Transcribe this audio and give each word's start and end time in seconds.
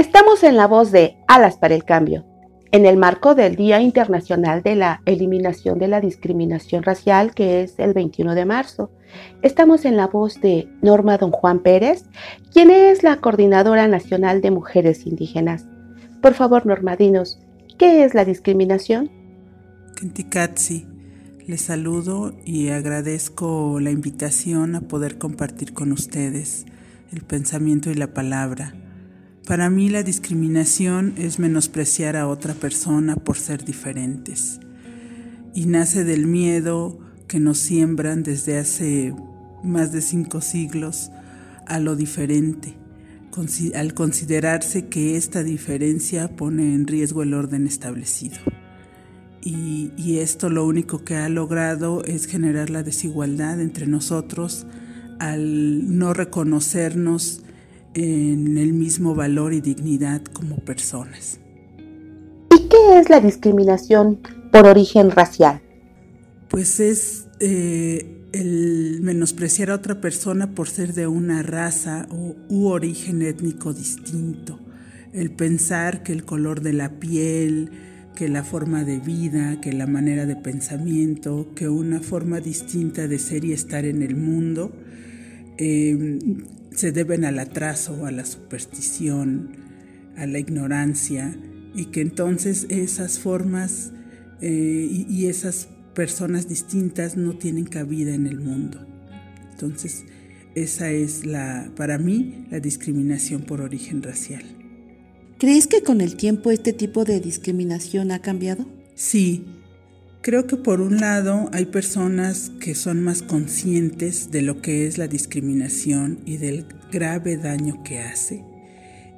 Estamos 0.00 0.44
en 0.44 0.56
la 0.56 0.66
voz 0.66 0.92
de 0.92 1.18
Alas 1.28 1.58
para 1.58 1.74
el 1.74 1.84
Cambio, 1.84 2.24
en 2.72 2.86
el 2.86 2.96
marco 2.96 3.34
del 3.34 3.54
Día 3.54 3.82
Internacional 3.82 4.62
de 4.62 4.74
la 4.74 5.02
Eliminación 5.04 5.78
de 5.78 5.88
la 5.88 6.00
Discriminación 6.00 6.82
Racial, 6.82 7.34
que 7.34 7.62
es 7.62 7.78
el 7.78 7.92
21 7.92 8.34
de 8.34 8.46
marzo. 8.46 8.90
Estamos 9.42 9.84
en 9.84 9.98
la 9.98 10.06
voz 10.06 10.40
de 10.40 10.70
Norma 10.80 11.18
Don 11.18 11.32
Juan 11.32 11.58
Pérez, 11.58 12.06
quien 12.50 12.70
es 12.70 13.02
la 13.02 13.16
Coordinadora 13.16 13.88
Nacional 13.88 14.40
de 14.40 14.50
Mujeres 14.50 15.04
Indígenas. 15.04 15.66
Por 16.22 16.32
favor, 16.32 16.64
Norma, 16.64 16.96
dinos, 16.96 17.38
¿qué 17.76 18.02
es 18.02 18.14
la 18.14 18.24
discriminación? 18.24 19.10
Kentikatsi, 19.96 20.86
les 21.46 21.60
saludo 21.60 22.32
y 22.46 22.70
agradezco 22.70 23.78
la 23.80 23.90
invitación 23.90 24.76
a 24.76 24.80
poder 24.80 25.18
compartir 25.18 25.74
con 25.74 25.92
ustedes 25.92 26.64
el 27.12 27.20
pensamiento 27.20 27.90
y 27.90 27.96
la 27.96 28.14
palabra. 28.14 28.72
Para 29.46 29.70
mí 29.70 29.88
la 29.88 30.02
discriminación 30.02 31.14
es 31.16 31.38
menospreciar 31.38 32.16
a 32.16 32.28
otra 32.28 32.54
persona 32.54 33.16
por 33.16 33.36
ser 33.36 33.64
diferentes 33.64 34.60
y 35.54 35.66
nace 35.66 36.04
del 36.04 36.26
miedo 36.26 36.98
que 37.26 37.40
nos 37.40 37.58
siembran 37.58 38.22
desde 38.22 38.58
hace 38.58 39.14
más 39.62 39.92
de 39.92 40.00
cinco 40.00 40.40
siglos 40.40 41.10
a 41.66 41.78
lo 41.78 41.96
diferente, 41.96 42.74
al 43.74 43.94
considerarse 43.94 44.88
que 44.88 45.16
esta 45.16 45.42
diferencia 45.42 46.34
pone 46.34 46.74
en 46.74 46.86
riesgo 46.86 47.22
el 47.22 47.34
orden 47.34 47.66
establecido. 47.66 48.38
Y, 49.42 50.18
esto 50.18 50.50
lo 50.50 50.66
único 50.66 51.02
que 51.02 51.16
ha 51.16 51.28
logrado 51.28 52.04
es 52.04 52.26
generar 52.26 52.68
la 52.68 52.82
desigualdad 52.82 53.60
entre 53.60 53.86
nosotros 53.86 54.66
al 55.18 55.96
no 55.98 56.12
reconocernos 56.12 57.42
en 57.94 58.56
el 58.58 58.72
mismo 58.72 59.14
valor 59.14 59.52
y 59.52 59.60
dignidad 59.60 60.22
como 60.22 60.56
personas. 60.56 61.40
¿Y 62.50 62.68
qué 62.68 62.98
es 62.98 63.10
la 63.10 63.20
discriminación 63.20 64.20
por 64.52 64.66
origen 64.66 65.10
racial? 65.10 65.60
Pues 66.48 66.80
es 66.80 67.26
eh, 67.40 68.26
el 68.32 69.00
menospreciar 69.02 69.70
a 69.70 69.74
otra 69.74 70.00
persona 70.00 70.54
por 70.54 70.68
ser 70.68 70.94
de 70.94 71.06
una 71.06 71.42
raza 71.42 72.06
o, 72.10 72.36
u 72.48 72.66
origen 72.66 73.22
étnico 73.22 73.72
distinto, 73.72 74.58
el 75.12 75.30
pensar 75.30 76.02
que 76.02 76.12
el 76.12 76.24
color 76.24 76.60
de 76.60 76.72
la 76.72 77.00
piel, 77.00 77.70
que 78.14 78.28
la 78.28 78.44
forma 78.44 78.84
de 78.84 78.98
vida, 78.98 79.60
que 79.60 79.72
la 79.72 79.86
manera 79.86 80.26
de 80.26 80.36
pensamiento, 80.36 81.48
que 81.54 81.68
una 81.68 82.00
forma 82.00 82.40
distinta 82.40 83.08
de 83.08 83.18
ser 83.18 83.44
y 83.44 83.52
estar 83.52 83.84
en 83.84 84.02
el 84.02 84.16
mundo, 84.16 84.72
eh, 85.56 86.18
se 86.80 86.92
deben 86.92 87.26
al 87.26 87.38
atraso, 87.38 88.06
a 88.06 88.10
la 88.10 88.24
superstición, 88.24 89.50
a 90.16 90.26
la 90.26 90.38
ignorancia, 90.38 91.38
y 91.74 91.86
que 91.86 92.00
entonces 92.00 92.66
esas 92.70 93.18
formas 93.18 93.92
eh, 94.40 95.04
y, 95.06 95.26
esas 95.26 95.68
personas 95.94 96.48
distintas 96.48 97.18
no 97.18 97.36
tienen 97.36 97.66
cabida 97.66 98.14
en 98.14 98.26
el 98.26 98.40
mundo. 98.40 98.86
Entonces, 99.50 100.04
esa 100.54 100.90
es 100.90 101.26
la, 101.26 101.70
para 101.76 101.98
mí, 101.98 102.46
la 102.50 102.60
discriminación 102.60 103.42
por 103.42 103.60
origen 103.60 104.02
racial. 104.02 104.42
¿Crees 105.36 105.66
que 105.66 105.82
con 105.82 106.00
el 106.00 106.16
tiempo 106.16 106.50
este 106.50 106.72
tipo 106.72 107.04
de 107.04 107.20
discriminación 107.20 108.10
ha 108.10 108.20
cambiado? 108.20 108.66
Sí, 108.94 109.44
Creo 110.22 110.46
que 110.46 110.58
por 110.58 110.82
un 110.82 110.98
lado 110.98 111.48
hay 111.50 111.64
personas 111.64 112.52
que 112.60 112.74
son 112.74 113.02
más 113.02 113.22
conscientes 113.22 114.30
de 114.30 114.42
lo 114.42 114.60
que 114.60 114.86
es 114.86 114.98
la 114.98 115.08
discriminación 115.08 116.20
y 116.26 116.36
del 116.36 116.66
grave 116.92 117.38
daño 117.38 117.82
que 117.84 118.00
hace 118.00 118.44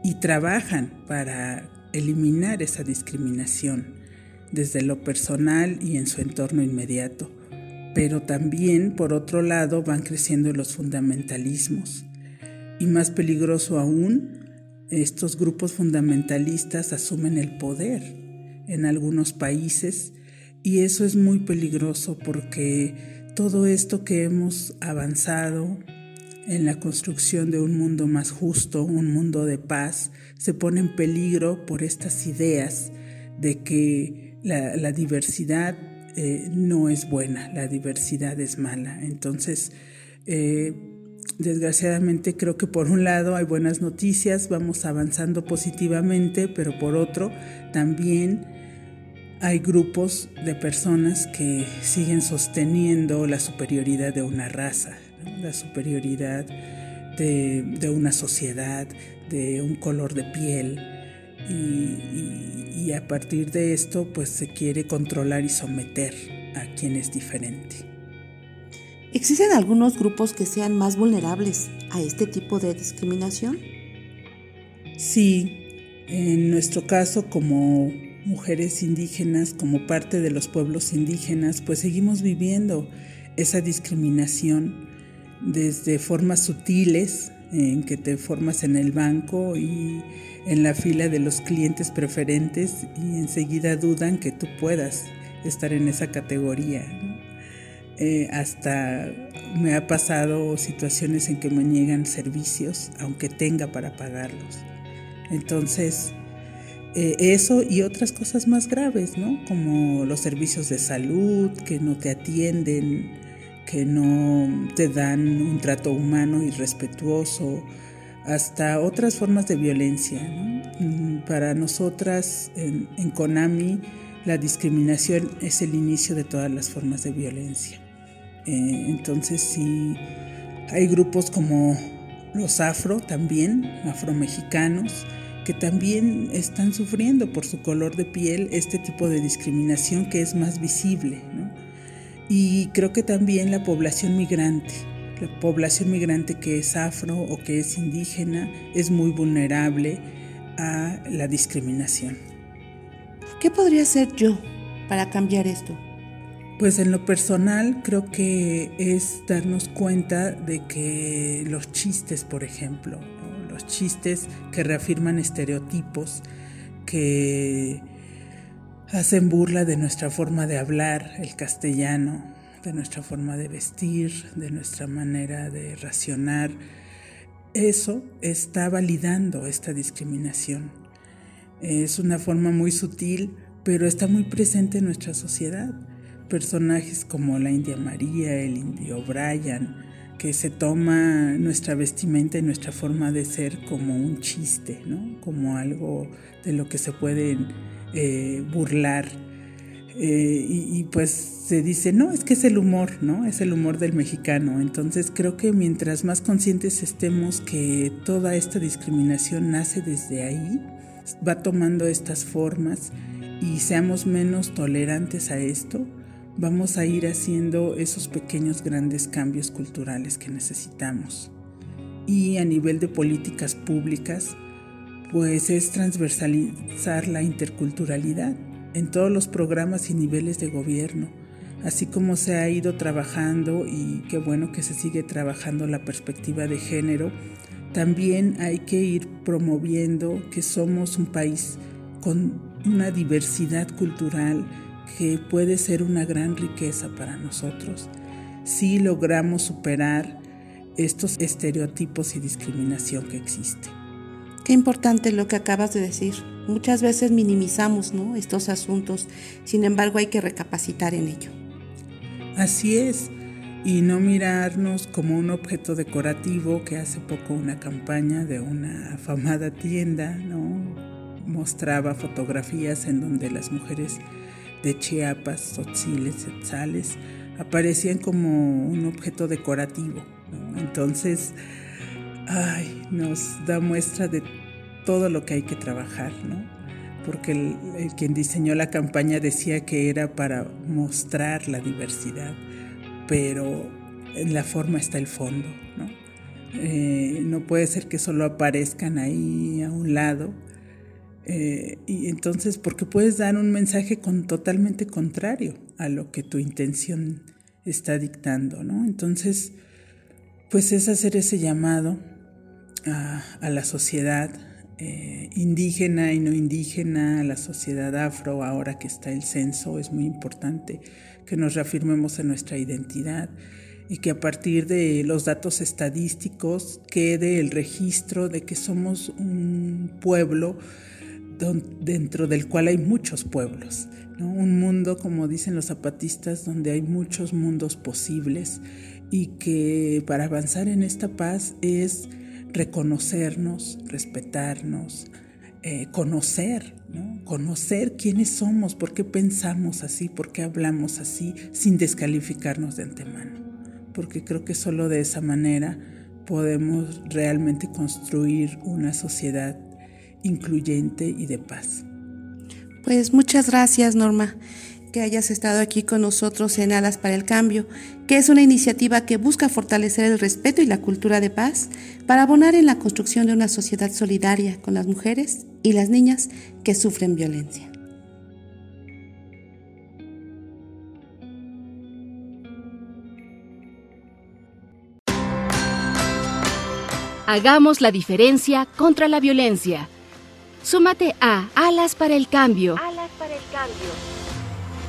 y 0.05 0.21
trabajan 0.21 1.03
para 1.09 1.69
eliminar 1.93 2.63
esa 2.63 2.85
discriminación 2.85 3.95
desde 4.53 4.83
lo 4.83 5.03
personal 5.03 5.77
y 5.83 5.97
en 5.97 6.07
su 6.07 6.21
entorno 6.21 6.63
inmediato. 6.63 7.29
Pero 7.97 8.23
también, 8.23 8.95
por 8.95 9.13
otro 9.13 9.43
lado, 9.43 9.83
van 9.83 10.03
creciendo 10.03 10.53
los 10.53 10.77
fundamentalismos. 10.77 12.05
Y 12.79 12.87
más 12.87 13.11
peligroso 13.11 13.81
aún, 13.81 14.47
estos 14.89 15.37
grupos 15.37 15.73
fundamentalistas 15.73 16.93
asumen 16.93 17.39
el 17.39 17.59
poder 17.59 18.03
en 18.69 18.87
algunos 18.87 19.33
países 19.33 20.13
y 20.63 20.81
eso 20.81 21.05
es 21.05 21.17
muy 21.17 21.41
peligroso 21.41 22.19
porque 22.19 22.95
todo 23.35 23.67
esto 23.67 24.05
que 24.05 24.25
hemos 24.25 24.75
avanzado 24.81 25.79
en 26.47 26.65
la 26.65 26.79
construcción 26.79 27.51
de 27.51 27.61
un 27.61 27.79
mundo 27.79 28.07
más 28.07 28.31
justo, 28.31 28.85
un 28.85 29.13
mundo 29.13 29.45
de 29.45 29.59
paz, 29.59 30.11
se 30.39 30.55
pone 30.55 30.81
en 30.81 30.95
peligro 30.95 31.65
por 31.67 31.83
estas 31.83 32.27
ideas 32.27 32.93
de 33.41 33.63
que 33.63 34.39
la, 34.43 34.93
diversidad 34.93 35.77
eh, 36.17 36.49
no 36.51 36.89
es 36.89 37.09
buena, 37.09 37.53
la 37.53 37.69
diversidad 37.69 38.39
es 38.41 38.59
mala. 38.59 39.03
Entonces, 39.03 39.73
eh, 40.27 40.75
desgraciadamente 41.39 42.37
creo 42.37 42.57
que 42.57 42.67
por 42.67 42.91
un 42.91 43.05
lado 43.05 43.37
hay 43.37 43.45
buenas 43.45 43.81
noticias, 43.81 44.49
vamos 44.49 44.85
avanzando 44.85 45.45
positivamente, 45.45 46.49
pero 46.49 46.79
por 46.79 46.97
otro 46.97 47.31
también 47.73 48.62
hay 49.43 49.59
grupos 49.59 50.29
de 50.45 50.55
personas 50.55 51.27
que 51.27 51.67
siguen 51.83 52.23
sosteniendo 52.23 53.27
la 53.27 53.41
superioridad 53.41 54.15
de 54.15 54.23
una 54.23 54.49
raza, 54.49 54.97
la 55.41 55.53
superioridad 55.53 56.47
de, 57.19 57.91
una 57.93 58.13
sociedad, 58.13 58.87
de 59.29 59.61
un 59.61 59.75
color 59.75 60.15
de 60.15 60.23
piel. 60.23 60.81
Y, 61.51 62.85
y, 62.85 62.93
a 62.93 63.09
partir 63.09 63.51
de 63.51 63.75
esto, 63.75 64.13
pues 64.13 64.29
se 64.29 64.47
quiere 64.47 64.87
controlar 64.87 65.45
y 65.45 65.49
someter 65.49 66.15
a 66.55 66.65
quien 66.77 66.95
es 66.95 67.11
diferente. 67.11 67.77
¿Existen 69.13 69.51
algunos 69.53 69.99
grupos 69.99 70.35
que 70.35 70.47
sean 70.47 70.77
más 70.77 70.97
vulnerables 70.97 71.69
a 71.91 72.01
este 72.01 72.29
tipo 72.29 72.61
de 72.61 72.75
discriminación? 72.75 73.59
Sí, 74.97 76.05
en 76.07 76.49
nuestro 76.53 76.87
caso 76.87 77.29
como 77.29 77.93
mujeres 78.25 78.83
indígenas, 78.83 79.55
como 79.55 79.87
parte 79.87 80.21
de 80.21 80.31
los 80.31 80.49
pueblos 80.49 80.93
indígenas, 80.93 81.61
pues 81.61 81.81
seguimos 81.81 82.23
viviendo 82.23 82.89
esa 83.37 83.61
discriminación 83.61 84.89
desde 85.41 85.99
formas 85.99 86.41
sutiles, 86.41 87.33
en 87.53 87.83
que 87.83 87.97
te 87.97 88.17
formas 88.17 88.65
en 88.65 88.77
el 88.77 88.93
banco 88.93 89.57
y 89.57 90.03
en 90.47 90.63
la 90.63 90.75
fila 90.75 91.09
de 91.09 91.19
los 91.19 91.41
clientes 91.43 91.91
preferentes 91.91 92.87
y 92.97 93.19
enseguida 93.19 93.77
dudan 93.77 94.19
que 94.19 94.33
tú 94.33 94.47
puedas 94.59 95.05
estar 95.45 95.73
en 95.73 95.89
esa 95.89 96.11
categoría. 96.11 96.83
Eh, 97.99 98.29
hasta 98.33 99.13
me 99.55 99.75
ha 99.75 99.87
pasado 99.87 100.57
situaciones 100.57 101.29
en 101.29 101.41
que 101.41 101.51
me 101.51 101.63
niegan 101.63 102.07
servicios, 102.07 102.91
aunque 102.99 103.29
tenga 103.29 103.71
para 103.71 103.97
pagarlos. 103.97 104.59
Entonces, 105.31 106.15
eh, 106.95 107.17
eso 107.19 107.63
y 107.63 107.83
otras 107.83 108.13
cosas 108.13 108.47
más 108.47 108.69
graves, 108.69 109.17
¿no? 109.17 109.43
Como 109.47 110.05
los 110.05 110.21
servicios 110.21 110.69
de 110.69 110.79
salud 110.79 111.51
que 111.65 111.81
no 111.81 111.97
te 111.97 112.11
atienden, 112.11 113.13
que 113.67 113.87
no 113.87 114.69
te 114.75 114.89
dan 114.89 115.41
un 115.41 115.59
trato 115.59 115.93
humano 115.93 116.43
y 116.43 116.51
respetuoso, 116.51 117.65
hasta 118.27 118.81
otras 118.81 119.17
formas 119.17 119.49
de 119.49 119.57
violencia. 119.57 120.21
Mm, 120.79 121.25
para 121.27 121.55
nosotras 121.55 122.51
en, 122.57 123.11
Konami, 123.11 123.81
la 124.25 124.37
discriminación 124.37 125.31
es 125.41 125.63
el 125.63 125.75
inicio 125.75 126.15
de 126.15 126.25
todas 126.25 126.51
las 126.51 126.69
formas 126.69 127.05
de 127.05 127.13
violencia. 127.13 127.79
Eh, 128.47 128.87
entonces, 128.89 129.41
sí, 129.41 129.95
hay 130.69 130.87
grupos 130.89 131.31
como 131.31 131.79
los 132.35 132.61
afro 132.61 133.01
también, 133.01 133.65
afromexicanos, 133.85 135.07
que 135.45 135.55
también 135.55 136.29
están 136.33 136.73
sufriendo 136.73 137.33
por 137.33 137.45
su 137.45 137.63
color 137.63 137.97
de 137.97 138.05
piel 138.05 138.49
este 138.53 138.79
tipo 138.79 139.09
de 139.09 139.21
discriminación 139.21 140.09
que 140.09 140.21
es 140.23 140.35
más 140.35 140.61
visible. 140.61 141.21
Y 142.29 142.69
creo 142.69 142.93
que 142.93 143.03
también 143.03 143.51
la 143.51 143.63
población 143.63 144.17
migrante, 144.17 144.73
la 145.21 145.41
población 145.41 145.91
migrante 145.91 146.35
que 146.35 146.59
es 146.59 146.77
afro 146.77 147.19
o 147.19 147.39
que 147.39 147.61
es 147.61 147.77
indígena 147.77 148.51
es 148.75 148.91
muy 148.91 149.11
vulnerable 149.11 149.99
a 150.59 151.03
la 151.11 151.29
discriminación. 151.29 152.17
¿Qué 153.41 153.51
podría 153.51 153.83
hacer 153.83 154.15
yo 154.15 154.39
para 154.89 155.11
cambiar 155.11 155.47
esto? 155.47 155.77
Pues 156.59 156.79
en 156.79 156.93
lo 156.93 157.05
personal 157.05 157.83
creo 157.83 158.05
que 158.05 158.71
es 158.79 159.23
darnos 159.27 159.69
cuenta 159.69 160.31
de 160.31 160.65
que 160.67 161.45
los 161.49 161.73
chistes, 161.73 162.23
por 162.23 162.45
ejemplo, 162.45 163.01
chistes 163.67 164.29
que 164.53 164.63
reafirman 164.63 165.19
estereotipos, 165.19 166.23
que 166.87 167.81
hacen 168.91 169.29
burla 169.29 169.65
de 169.65 169.77
nuestra 169.77 170.11
forma 170.11 170.47
de 170.47 170.59
hablar, 170.59 171.13
el 171.19 171.35
castellano, 171.37 172.25
de 172.63 172.73
nuestra 172.73 173.03
forma 173.03 173.37
de 173.37 173.49
vestir, 173.49 174.31
de 174.37 174.51
nuestra 174.51 174.87
manera 174.87 175.51
de 175.51 175.77
racionar, 175.77 176.51
eso 177.55 178.03
está 178.23 178.71
validando 178.71 179.47
esta 179.47 179.75
discriminación. 179.75 180.71
Es 181.61 181.99
una 181.99 182.19
forma 182.19 182.51
muy 182.51 182.73
sutil, 182.73 183.37
pero 183.63 183.87
está 183.87 184.07
muy 184.07 184.25
presente 184.25 184.79
en 184.79 184.87
nuestra 184.87 185.13
sociedad. 185.13 185.71
Personajes 186.31 187.05
como 187.05 187.39
la 187.39 187.51
India 187.51 187.77
María, 187.77 188.33
el 188.35 188.57
Indio 188.57 189.05
Brian, 189.05 189.92
que 190.19 190.33
se 190.33 190.51
toma 190.51 191.37
nuestra 191.39 191.75
vestimenta 191.75 192.39
y 192.39 192.43
nuestra 192.43 192.73
forma 192.73 193.11
de 193.13 193.25
ser 193.25 193.59
como 193.69 193.97
un 193.97 194.21
chiste, 194.21 194.81
¿no? 194.87 195.21
como 195.21 195.57
algo 195.57 196.09
de 196.45 196.53
lo 196.53 196.69
que 196.69 196.79
se 196.79 196.93
pueden 196.93 197.49
eh, 197.95 198.45
burlar. 198.53 199.09
Eh, 199.95 200.47
y, 200.49 200.79
y, 200.79 200.85
pues 200.85 201.11
se 201.11 201.61
dice, 201.61 201.93
no, 201.93 202.13
es 202.13 202.25
que 202.25 202.33
es 202.33 202.45
el 202.45 202.57
humor, 202.57 202.93
¿no? 203.03 203.27
Es 203.27 203.43
el 203.43 203.53
humor 203.53 203.77
del 203.77 203.93
mexicano. 203.93 204.63
Entonces 204.63 205.13
creo 205.15 205.37
que 205.37 205.53
mientras 205.53 206.03
más 206.03 206.23
conscientes 206.23 206.83
estemos 206.83 207.43
que 207.43 207.93
toda 208.07 208.35
esta 208.35 208.59
discriminación 208.59 209.51
nace 209.51 209.83
desde 209.83 210.23
ahí, 210.23 210.63
va 211.27 211.43
tomando 211.43 211.87
estas 211.87 212.25
formas 212.25 212.93
y 213.43 213.59
seamos 213.59 214.07
menos 214.07 214.55
tolerantes 214.55 215.31
a 215.31 215.39
esto, 215.39 215.87
vamos 216.37 216.79
a 216.79 216.87
ir 216.87 217.07
haciendo 217.07 217.77
esos 217.77 218.09
pequeños 218.09 218.63
grandes 218.63 219.09
cambios 219.09 219.51
culturales 219.51 220.19
que 220.19 220.31
necesitamos. 220.31 221.31
Y 222.07 222.39
a 222.39 222.45
nivel 222.45 222.81
de 222.81 222.89
políticas 222.89 223.55
públicas, 223.55 224.37
pues 225.13 225.51
es 225.51 225.71
transversalizar 225.71 227.07
la 227.07 227.23
interculturalidad 227.23 228.35
en 228.75 228.91
todos 228.91 229.11
los 229.11 229.29
programas 229.29 229.91
y 229.91 229.95
niveles 229.95 230.39
de 230.39 230.49
gobierno, 230.49 231.09
así 231.65 231.87
como 231.87 232.17
se 232.17 232.37
ha 232.37 232.49
ido 232.49 232.77
trabajando 232.77 233.67
y 233.67 234.03
qué 234.09 234.19
bueno 234.19 234.53
que 234.53 234.63
se 234.63 234.75
sigue 234.75 235.03
trabajando 235.03 235.67
la 235.67 235.85
perspectiva 235.85 236.47
de 236.47 236.59
género, 236.59 237.13
también 237.73 238.37
hay 238.41 238.61
que 238.61 238.81
ir 238.83 239.09
promoviendo 239.25 240.23
que 240.31 240.43
somos 240.43 240.99
un 240.99 241.07
país 241.07 241.59
con 242.01 242.41
una 242.65 242.91
diversidad 242.91 243.69
cultural 243.77 244.45
que 244.99 245.19
puede 245.19 245.59
ser 245.59 245.83
una 245.83 246.05
gran 246.05 246.37
riqueza 246.37 246.89
para 246.97 247.17
nosotros 247.17 247.89
si 248.45 248.79
logramos 248.79 249.43
superar 249.43 250.19
estos 250.77 251.19
estereotipos 251.19 252.17
y 252.17 252.21
discriminación 252.21 253.05
que 253.09 253.17
existe. 253.17 253.69
Qué 254.45 254.53
importante 254.53 255.13
lo 255.13 255.29
que 255.29 255.37
acabas 255.37 255.73
de 255.75 255.81
decir. 255.81 256.15
Muchas 256.49 256.83
veces 256.83 257.13
minimizamos 257.13 257.93
¿no? 257.93 258.17
estos 258.17 258.49
asuntos, 258.49 259.07
sin 259.45 259.65
embargo 259.65 259.99
hay 259.99 260.07
que 260.07 260.21
recapacitar 260.21 260.95
en 260.95 261.09
ello. 261.09 261.31
Así 262.37 262.77
es, 262.79 263.11
y 263.65 263.83
no 263.83 264.01
mirarnos 264.01 264.89
como 264.89 265.17
un 265.17 265.31
objeto 265.31 265.77
decorativo 265.77 266.65
que 266.65 266.79
hace 266.79 266.99
poco 266.99 267.35
una 267.35 267.61
campaña 267.61 268.25
de 268.25 268.41
una 268.41 268.95
afamada 268.95 269.53
tienda 269.53 270.17
¿no? 270.17 270.41
mostraba 271.27 271.95
fotografías 271.95 272.87
en 272.87 273.01
donde 273.01 273.31
las 273.31 273.53
mujeres 273.53 273.99
de 274.63 274.79
Chiapas, 274.79 275.53
Tzotziles, 275.53 276.27
Etzales, 276.27 276.97
aparecían 277.39 277.99
como 277.99 278.67
un 278.67 278.87
objeto 278.87 279.29
decorativo. 279.29 280.05
Entonces, 280.57 281.35
ay, 282.29 282.87
nos 282.91 283.45
da 283.47 283.61
muestra 283.61 284.09
de 284.09 284.23
todo 284.85 285.09
lo 285.09 285.25
que 285.25 285.35
hay 285.35 285.43
que 285.43 285.57
trabajar, 285.57 286.13
¿no? 286.25 286.43
Porque 287.07 287.33
el, 287.33 287.95
quien 287.97 288.15
diseñó 288.15 288.55
la 288.55 288.71
campaña 288.71 289.21
decía 289.21 289.65
que 289.65 289.91
era 289.91 290.15
para 290.15 290.45
mostrar 290.67 291.49
la 291.49 291.59
diversidad, 291.59 292.35
pero 293.09 293.71
en 294.15 294.35
la 294.35 294.45
forma 294.45 294.79
está 294.79 294.99
el 294.99 295.07
fondo, 295.07 295.49
¿no? 295.77 295.91
Eh, 296.55 297.21
no 297.25 297.41
puede 297.41 297.67
ser 297.67 297.89
que 297.89 297.99
solo 297.99 298.25
aparezcan 298.25 298.99
ahí 298.99 299.63
a 299.63 299.71
un 299.71 299.95
lado 299.95 300.33
eh, 301.25 301.79
y 301.87 302.09
entonces, 302.09 302.59
porque 302.59 302.85
puedes 302.85 303.19
dar 303.19 303.37
un 303.37 303.51
mensaje 303.53 303.99
con, 303.99 304.27
totalmente 304.27 304.87
contrario 304.87 305.55
a 305.79 305.89
lo 305.89 306.11
que 306.11 306.23
tu 306.23 306.39
intención 306.39 307.23
está 307.65 307.99
dictando, 307.99 308.65
¿no? 308.65 308.85
Entonces, 308.85 309.53
pues 310.51 310.73
es 310.73 310.89
hacer 310.89 311.17
ese 311.17 311.39
llamado 311.39 311.99
a, 312.85 313.49
la 313.49 313.65
sociedad 313.65 314.31
eh, 314.79 315.31
indígena 315.37 316.13
y 316.13 316.19
no 316.19 316.33
indígena, 316.33 317.21
a 317.21 317.25
la 317.25 317.37
sociedad 317.37 317.95
afro, 317.97 318.43
ahora 318.43 318.79
que 318.79 318.89
está 318.89 319.13
el 319.13 319.23
censo, 319.23 319.79
es 319.79 319.93
muy 319.93 320.05
importante 320.05 320.81
que 321.25 321.37
nos 321.37 321.55
reafirmemos 321.55 322.19
en 322.19 322.29
nuestra 322.29 322.59
identidad 322.59 323.31
y 323.89 323.99
que 323.99 324.11
a 324.11 324.21
partir 324.21 324.67
de 324.67 325.05
los 325.05 325.25
datos 325.25 325.61
estadísticos 325.61 326.81
quede 326.91 327.39
el 327.39 327.51
registro 327.51 328.29
de 328.29 328.43
que 328.43 328.57
somos 328.57 329.11
un 329.11 329.93
pueblo 330.01 330.59
dentro 331.81 332.27
del 332.29 332.49
cual 332.49 332.69
hay 332.69 332.79
muchos 332.79 333.25
pueblos, 333.25 333.89
un 334.19 334.61
mundo, 334.61 334.97
como 334.97 335.29
dicen 335.29 335.55
los 335.55 335.67
zapatistas, 335.67 336.45
donde 336.45 336.71
hay 336.71 336.83
muchos 336.83 337.33
mundos 337.33 337.77
posibles 337.77 338.61
y 339.11 339.27
que 339.39 340.03
para 340.07 340.25
avanzar 340.25 340.69
en 340.69 340.83
esta 340.83 341.09
paz 341.09 341.55
es 341.61 342.09
reconocernos, 342.53 343.79
respetarnos, 343.87 345.11
eh, 345.63 345.89
conocer, 345.91 346.75
conocer 347.25 347.97
quiénes 347.97 348.31
somos, 348.31 348.75
por 348.75 348.95
qué 348.95 349.05
pensamos 349.05 349.83
así, 349.83 350.09
por 350.09 350.33
qué 350.33 350.43
hablamos 350.43 350.99
así, 350.99 351.35
sin 351.53 351.79
descalificarnos 351.79 352.77
de 352.77 352.85
antemano, 352.85 353.41
porque 353.95 354.25
creo 354.25 354.45
que 354.45 354.55
solo 354.55 354.89
de 354.89 355.01
esa 355.01 355.21
manera 355.21 355.79
podemos 356.27 357.03
realmente 357.09 357.69
construir 357.75 358.59
una 358.65 358.93
sociedad 358.93 359.59
incluyente 360.23 361.07
y 361.07 361.27
de 361.27 361.39
paz. 361.39 361.85
Pues 362.85 363.13
muchas 363.13 363.49
gracias, 363.49 363.95
Norma, 363.95 364.35
que 364.93 365.01
hayas 365.01 365.31
estado 365.31 365.61
aquí 365.61 365.83
con 365.83 366.03
nosotros 366.03 366.59
en 366.59 366.73
Alas 366.73 366.99
para 366.99 367.15
el 367.15 367.25
Cambio, 367.25 367.67
que 368.07 368.17
es 368.17 368.29
una 368.29 368.43
iniciativa 368.43 369.07
que 369.07 369.17
busca 369.17 369.49
fortalecer 369.49 370.05
el 370.05 370.19
respeto 370.19 370.61
y 370.63 370.67
la 370.67 370.81
cultura 370.81 371.21
de 371.21 371.31
paz 371.31 371.71
para 372.07 372.23
abonar 372.23 372.55
en 372.55 372.67
la 372.67 372.79
construcción 372.79 373.27
de 373.27 373.33
una 373.33 373.49
sociedad 373.49 373.91
solidaria 373.91 374.61
con 374.61 374.75
las 374.75 374.87
mujeres 374.87 375.47
y 375.63 375.73
las 375.73 375.89
niñas 375.89 376.29
que 376.65 376.75
sufren 376.75 377.15
violencia. 377.15 377.73
Hagamos 387.27 387.81
la 387.81 387.91
diferencia 387.91 388.69
contra 388.77 389.09
la 389.09 389.19
violencia. 389.19 389.89
Súmate 390.63 391.17
a 391.21 391.49
Alas 391.55 391.95
para 391.97 392.15
el 392.15 392.29
Cambio. 392.29 392.77
Alas 392.77 393.11
para 393.19 393.35
el 393.35 393.43
Cambio. 393.53 393.89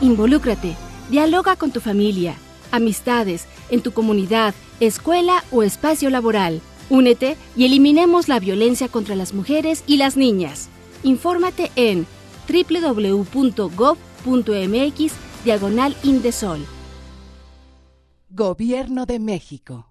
Involúcrate, 0.01 0.75
dialoga 1.10 1.56
con 1.56 1.72
tu 1.72 1.80
familia, 1.80 2.36
amistades, 2.72 3.48
en 3.70 3.82
tu 3.82 3.92
comunidad, 3.92 4.53
escuela 4.80 5.44
o 5.51 5.63
espacio 5.63 6.12
laboral. 6.12 6.62
Únete 6.89 7.38
y 7.56 7.65
eliminemos 7.65 8.27
la 8.27 8.39
violencia 8.39 8.88
contra 8.88 9.15
las 9.15 9.34
mujeres 9.34 9.84
y 9.88 9.98
las 9.98 10.15
niñas. 10.15 10.70
Infórmate 11.01 11.72
en 11.75 12.06
www.gov.mx 12.48 13.24
diagonal 15.44 15.96
Indesol. 16.03 16.65
Gobierno 18.30 19.06
de 19.06 19.20
México. 19.20 19.82